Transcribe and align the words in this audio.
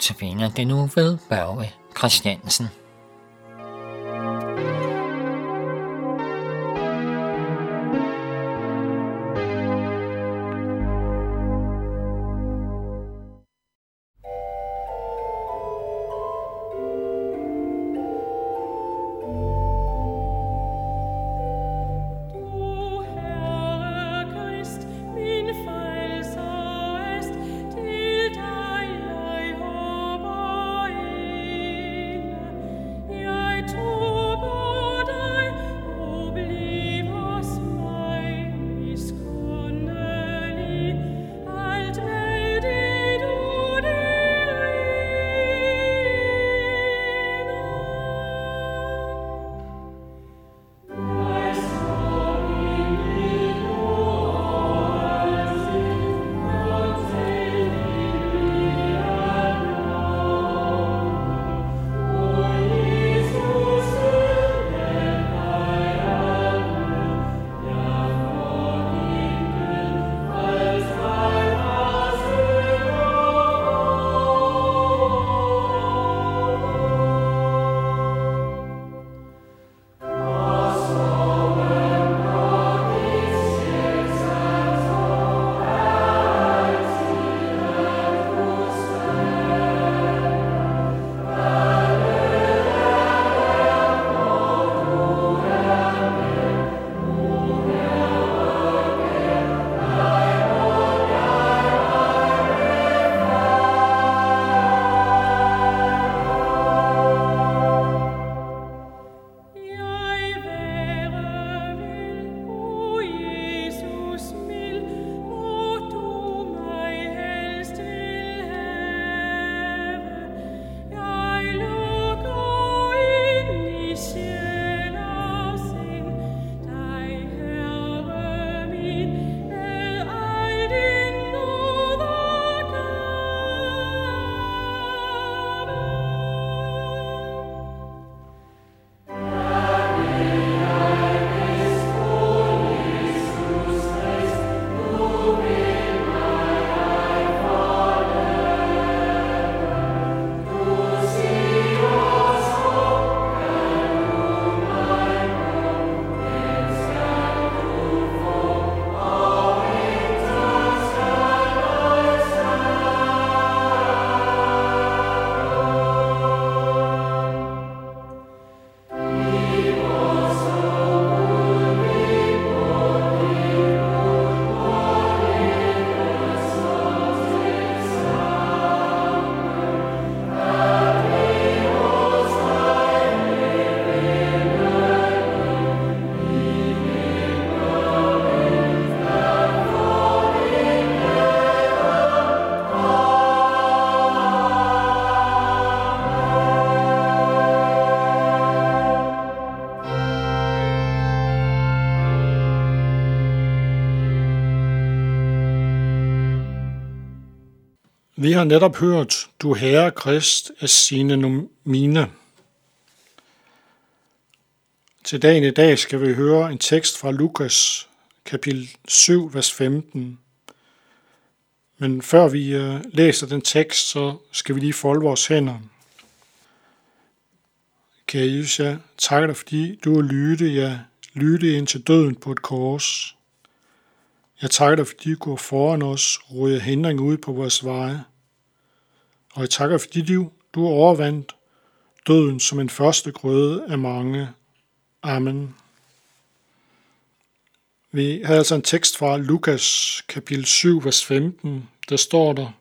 Tabiner 0.00 0.50
det 0.50 0.66
nu 0.66 0.90
ved 0.94 1.18
Børge 1.28 1.72
Christiansen. 1.98 2.68
Vi 208.30 208.34
har 208.34 208.44
netop 208.44 208.76
hørt, 208.76 209.28
du 209.42 209.54
Herre 209.54 209.90
Krist 209.90 210.52
af 210.60 210.68
sine 210.68 211.48
mine. 211.64 212.10
Til 215.04 215.22
dagen 215.22 215.44
i 215.44 215.50
dag 215.50 215.78
skal 215.78 216.00
vi 216.00 216.14
høre 216.14 216.52
en 216.52 216.58
tekst 216.58 216.98
fra 216.98 217.10
Lukas, 217.10 217.88
kapitel 218.24 218.70
7, 218.88 219.34
vers 219.34 219.52
15. 219.52 220.18
Men 221.78 222.02
før 222.02 222.28
vi 222.28 222.54
øh, 222.54 222.80
læser 222.92 223.26
den 223.26 223.40
tekst, 223.40 223.88
så 223.88 224.16
skal 224.32 224.54
vi 224.54 224.60
lige 224.60 224.72
folde 224.72 225.00
vores 225.00 225.26
hænder. 225.26 225.58
Kære 228.06 228.26
Jesus, 228.26 228.60
jeg 228.60 228.78
takker 228.98 229.26
dig, 229.26 229.36
fordi 229.36 229.78
du 229.84 229.98
er 229.98 230.02
lytte, 230.02 230.46
ja, 230.46 230.78
lytte 231.14 231.56
ind 231.56 231.66
til 231.66 231.82
døden 231.82 232.14
på 232.14 232.32
et 232.32 232.42
kors. 232.42 233.16
Jeg 234.42 234.50
takker 234.50 234.76
dig, 234.76 234.86
fordi 234.86 235.10
du 235.10 235.18
går 235.18 235.36
foran 235.36 235.82
os, 235.82 236.18
rydder 236.34 236.60
hindring 236.60 237.00
ud 237.00 237.16
på 237.16 237.32
vores 237.32 237.64
veje. 237.64 238.04
Og 239.34 239.40
jeg 239.40 239.50
takker, 239.50 239.78
fordi 239.78 240.02
du, 240.02 240.30
du 240.54 240.66
overvandt 240.66 241.36
døden 242.06 242.40
som 242.40 242.60
en 242.60 242.70
første 242.70 243.12
grøde 243.12 243.64
af 243.68 243.78
mange. 243.78 244.28
Amen. 245.02 245.54
Vi 247.92 248.22
har 248.24 248.34
altså 248.34 248.54
en 248.54 248.62
tekst 248.62 248.96
fra 248.96 249.16
Lukas 249.16 250.02
kapitel 250.08 250.46
7, 250.46 250.84
vers 250.84 251.04
15. 251.04 251.68
Der 251.88 251.96
står 251.96 252.32
der, 252.32 252.52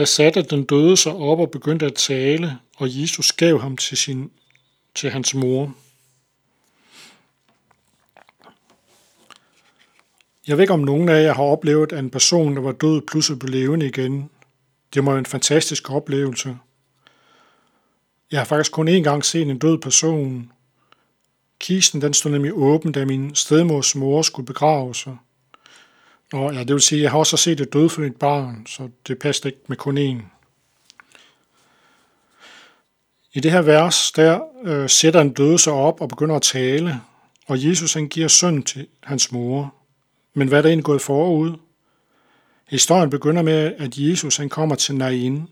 Der 0.00 0.06
satte 0.06 0.42
den 0.42 0.64
døde 0.64 0.96
sig 0.96 1.12
op 1.12 1.38
og 1.38 1.50
begyndte 1.50 1.86
at 1.86 1.94
tale, 1.94 2.58
og 2.76 3.00
Jesus 3.00 3.32
gav 3.32 3.60
ham 3.60 3.76
til, 3.76 3.96
sin, 3.96 4.30
til 4.94 5.10
hans 5.10 5.34
mor. 5.34 5.74
Jeg 10.50 10.58
ved 10.58 10.62
ikke, 10.62 10.72
om 10.72 10.80
nogen 10.80 11.08
af 11.08 11.22
jer 11.22 11.34
har 11.34 11.42
oplevet, 11.42 11.92
at 11.92 11.98
en 11.98 12.10
person, 12.10 12.56
der 12.56 12.62
var 12.62 12.72
død, 12.72 13.02
pludselig 13.06 13.38
blev 13.38 13.50
levende 13.50 13.86
igen. 13.86 14.30
Det 14.94 15.04
må 15.04 15.10
være 15.10 15.18
en 15.18 15.26
fantastisk 15.26 15.90
oplevelse. 15.90 16.56
Jeg 18.30 18.40
har 18.40 18.44
faktisk 18.44 18.72
kun 18.72 18.88
én 18.88 19.02
gang 19.02 19.24
set 19.24 19.48
en 19.48 19.58
død 19.58 19.78
person. 19.78 20.52
Kisten 21.60 22.02
den 22.02 22.14
stod 22.14 22.30
nemlig 22.32 22.52
åben, 22.54 22.92
da 22.92 23.04
min 23.04 23.34
stedmors 23.34 23.94
mor 23.94 24.22
skulle 24.22 24.46
begrave 24.46 24.94
sig. 24.94 25.16
Og 26.32 26.54
ja, 26.54 26.60
det 26.60 26.72
vil 26.72 26.80
sige, 26.80 26.98
at 26.98 27.02
jeg 27.02 27.10
har 27.10 27.18
også 27.18 27.36
set 27.36 27.60
et 27.60 27.72
dødfødt 27.72 28.18
barn, 28.18 28.66
så 28.66 28.88
det 29.06 29.18
passer 29.18 29.46
ikke 29.46 29.58
med 29.66 29.76
kun 29.76 29.98
én. 29.98 30.22
I 33.32 33.40
det 33.40 33.52
her 33.52 33.62
vers, 33.62 34.12
der 34.12 34.40
øh, 34.64 34.88
sætter 34.88 35.20
en 35.20 35.32
døde 35.32 35.58
sig 35.58 35.72
op 35.72 36.00
og 36.00 36.08
begynder 36.08 36.36
at 36.36 36.42
tale, 36.42 37.00
og 37.46 37.64
Jesus 37.64 37.94
han 37.94 38.08
giver 38.08 38.28
søn 38.28 38.62
til 38.62 38.86
hans 39.02 39.32
mor. 39.32 39.74
Men 40.34 40.48
hvad 40.48 40.58
er 40.58 40.62
der 40.62 40.68
egentlig 40.68 40.84
gået 40.84 41.00
forud? 41.00 41.52
Historien 42.68 43.10
begynder 43.10 43.42
med, 43.42 43.74
at 43.78 43.98
Jesus 43.98 44.36
han 44.36 44.48
kommer 44.48 44.74
til 44.74 44.94
Nain. 44.94 45.48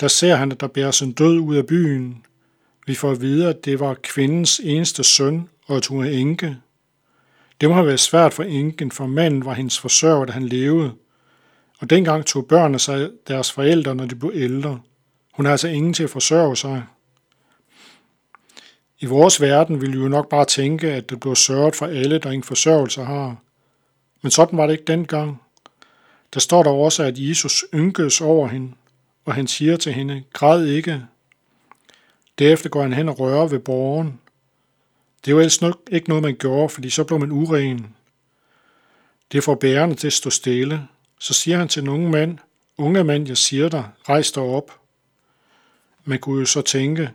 Der 0.00 0.08
ser 0.08 0.34
han, 0.34 0.52
at 0.52 0.60
der 0.60 0.66
bærer 0.66 0.90
sin 0.90 1.12
død 1.12 1.38
ud 1.38 1.56
af 1.56 1.66
byen. 1.66 2.24
Vi 2.86 2.94
får 2.94 3.10
at 3.10 3.20
vide, 3.20 3.48
at 3.48 3.64
det 3.64 3.80
var 3.80 3.94
kvindens 3.94 4.60
eneste 4.64 5.04
søn, 5.04 5.48
og 5.66 5.76
at 5.76 5.86
hun 5.86 6.04
er 6.04 6.10
enke. 6.10 6.56
Det 7.60 7.68
må 7.68 7.74
have 7.74 7.86
været 7.86 8.00
svært 8.00 8.34
for 8.34 8.42
enken, 8.42 8.90
for 8.90 9.06
manden 9.06 9.44
var 9.44 9.54
hendes 9.54 9.78
forsørger, 9.78 10.24
da 10.24 10.32
han 10.32 10.48
levede. 10.48 10.92
Og 11.80 11.90
dengang 11.90 12.26
tog 12.26 12.46
børnene 12.46 12.78
sig 12.78 13.10
deres 13.28 13.52
forældre, 13.52 13.94
når 13.94 14.06
de 14.06 14.14
blev 14.14 14.32
ældre. 14.34 14.80
Hun 15.34 15.44
har 15.44 15.52
altså 15.52 15.68
ingen 15.68 15.94
til 15.94 16.04
at 16.04 16.10
forsørge 16.10 16.56
sig. 16.56 16.84
I 18.98 19.06
vores 19.06 19.40
verden 19.40 19.80
ville 19.80 19.96
vi 19.96 20.02
jo 20.02 20.08
nok 20.08 20.28
bare 20.28 20.44
tænke, 20.44 20.92
at 20.92 21.10
det 21.10 21.20
blev 21.20 21.36
sørget 21.36 21.76
for 21.76 21.86
alle, 21.86 22.18
der 22.18 22.30
ingen 22.30 22.44
forsørgelse 22.44 23.02
har. 23.02 23.36
Men 24.22 24.30
sådan 24.30 24.58
var 24.58 24.66
det 24.66 24.72
ikke 24.72 24.84
dengang. 24.84 25.42
Der 26.34 26.40
står 26.40 26.62
der 26.62 26.70
også, 26.70 27.02
at 27.02 27.18
Jesus 27.18 27.64
ynkedes 27.74 28.20
over 28.20 28.48
hende, 28.48 28.72
og 29.24 29.34
han 29.34 29.46
siger 29.46 29.76
til 29.76 29.92
hende, 29.92 30.24
græd 30.32 30.66
ikke. 30.66 31.02
Derefter 32.38 32.68
går 32.68 32.82
han 32.82 32.92
hen 32.92 33.08
og 33.08 33.20
rører 33.20 33.46
ved 33.46 33.58
borgen. 33.58 34.20
Det 35.24 35.34
var 35.34 35.40
ellers 35.40 35.60
nok 35.60 35.80
ikke 35.90 36.08
noget, 36.08 36.22
man 36.22 36.36
gjorde, 36.36 36.68
fordi 36.68 36.90
så 36.90 37.04
blev 37.04 37.18
man 37.18 37.32
uren. 37.32 37.94
Det 39.32 39.44
får 39.44 39.54
bærerne 39.54 39.94
til 39.94 40.06
at 40.06 40.12
stå 40.12 40.30
stille. 40.30 40.88
Så 41.20 41.34
siger 41.34 41.58
han 41.58 41.68
til 41.68 41.82
en 41.82 41.88
unge 41.88 42.10
mand, 42.10 42.38
unge 42.78 43.04
mand, 43.04 43.28
jeg 43.28 43.36
siger 43.36 43.68
dig, 43.68 43.84
rejs 44.08 44.32
dig 44.32 44.42
op. 44.42 44.80
Man 46.04 46.18
kunne 46.18 46.40
jo 46.40 46.46
så 46.46 46.62
tænke, 46.62 47.10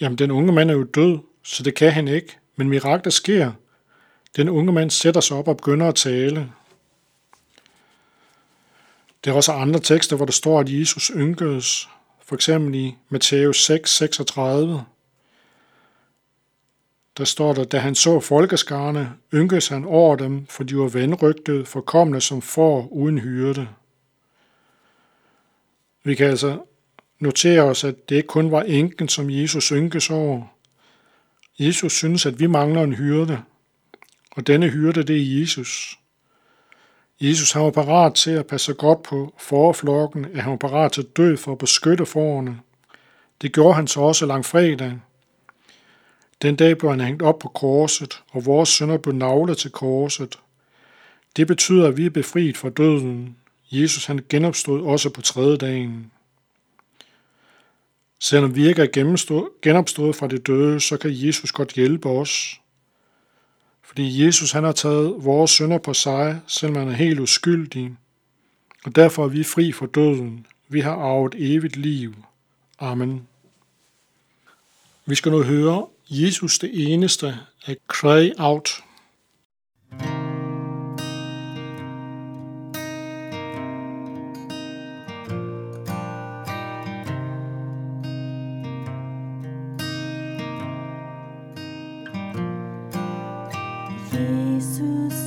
jamen 0.00 0.18
den 0.18 0.30
unge 0.30 0.52
mand 0.52 0.70
er 0.70 0.74
jo 0.74 0.84
død, 0.84 1.18
så 1.42 1.62
det 1.62 1.74
kan 1.74 1.92
han 1.92 2.08
ikke, 2.08 2.36
men 2.56 2.68
mirakler 2.68 3.10
sker. 3.10 3.52
Den 4.36 4.48
unge 4.48 4.72
mand 4.72 4.90
sætter 4.90 5.20
sig 5.20 5.36
op 5.36 5.48
og 5.48 5.56
begynder 5.56 5.88
at 5.88 5.94
tale. 5.94 6.52
Der 9.24 9.30
er 9.30 9.34
også 9.34 9.52
andre 9.52 9.80
tekster, 9.80 10.16
hvor 10.16 10.26
der 10.26 10.32
står, 10.32 10.60
at 10.60 10.68
Jesus 10.68 11.12
ynkedes, 11.14 11.88
for 12.24 12.34
eksempel 12.34 12.74
i 12.74 12.96
Matthæus 13.08 13.64
6, 13.64 13.96
36. 13.96 14.84
Der 17.18 17.24
står 17.24 17.52
der, 17.52 17.64
da 17.64 17.78
han 17.78 17.94
så 17.94 18.20
folkeskarne, 18.20 19.12
ynkedes 19.34 19.68
han 19.68 19.84
over 19.84 20.16
dem, 20.16 20.46
for 20.46 20.64
de 20.64 20.76
var 20.76 20.88
vandrygtede, 20.88 21.64
forkommende 21.64 22.20
som 22.20 22.42
får 22.42 22.88
uden 22.92 23.18
hyrde. 23.18 23.68
Vi 26.04 26.14
kan 26.14 26.26
altså 26.26 26.58
notere 27.18 27.60
os, 27.60 27.84
at 27.84 28.08
det 28.08 28.16
ikke 28.16 28.26
kun 28.26 28.50
var 28.50 28.62
enken, 28.62 29.08
som 29.08 29.30
Jesus 29.30 29.68
ynkes 29.68 30.10
over. 30.10 30.42
Jesus 31.58 31.92
synes, 31.92 32.26
at 32.26 32.40
vi 32.40 32.46
mangler 32.46 32.82
en 32.82 32.94
hyrde, 32.94 33.42
og 34.34 34.46
denne 34.46 34.68
hyrde, 34.68 35.02
det 35.02 35.16
er 35.16 35.40
Jesus. 35.40 35.98
Jesus 37.20 37.52
han 37.52 37.62
var 37.62 37.70
parat 37.70 38.14
til 38.14 38.30
at 38.30 38.46
passe 38.46 38.74
godt 38.74 39.02
på 39.02 39.34
forflokken, 39.38 40.24
at 40.24 40.42
han 40.42 40.50
var 40.50 40.56
parat 40.56 40.92
til 40.92 41.02
at 41.02 41.16
dø 41.16 41.36
for 41.36 41.52
at 41.52 41.58
beskytte 41.58 42.06
forerne. 42.06 42.60
Det 43.42 43.52
gjorde 43.52 43.74
han 43.74 43.86
så 43.86 44.00
også 44.00 44.26
langfredag. 44.26 44.98
Den 46.42 46.56
dag 46.56 46.78
blev 46.78 46.90
han 46.90 47.00
hængt 47.00 47.22
op 47.22 47.38
på 47.38 47.48
korset, 47.48 48.22
og 48.30 48.46
vores 48.46 48.68
sønder 48.68 48.98
blev 48.98 49.14
navlet 49.14 49.58
til 49.58 49.70
korset. 49.70 50.38
Det 51.36 51.46
betyder, 51.46 51.88
at 51.88 51.96
vi 51.96 52.06
er 52.06 52.10
befriet 52.10 52.56
fra 52.56 52.70
døden. 52.70 53.36
Jesus 53.70 54.06
han 54.06 54.20
genopstod 54.28 54.82
også 54.82 55.10
på 55.10 55.22
tredje 55.22 55.56
dagen. 55.56 56.10
Selvom 58.20 58.56
vi 58.56 58.68
ikke 58.68 58.82
er 58.82 58.86
genopstået 59.62 60.16
fra 60.16 60.28
det 60.28 60.46
døde, 60.46 60.80
så 60.80 60.96
kan 60.96 61.10
Jesus 61.12 61.52
godt 61.52 61.72
hjælpe 61.72 62.08
os. 62.08 62.60
Fordi 63.84 64.24
Jesus 64.26 64.52
han 64.52 64.64
har 64.64 64.72
taget 64.72 65.14
vores 65.18 65.50
sønder 65.50 65.78
på 65.78 65.94
sig, 65.94 66.40
selvom 66.46 66.76
han 66.76 66.88
er 66.88 66.92
helt 66.92 67.20
uskyldig. 67.20 67.96
Og 68.84 68.96
derfor 68.96 69.24
er 69.24 69.28
vi 69.28 69.44
fri 69.44 69.72
for 69.72 69.86
døden. 69.86 70.46
Vi 70.68 70.80
har 70.80 70.92
arvet 70.92 71.34
evigt 71.38 71.76
liv. 71.76 72.14
Amen. 72.78 73.28
Vi 75.06 75.14
skal 75.14 75.32
nu 75.32 75.42
høre 75.42 75.86
Jesus 76.10 76.58
det 76.58 76.92
eneste 76.92 77.38
af 77.66 77.76
Cry 77.88 78.30
Out. 78.38 78.82
Jesus, 94.14 95.23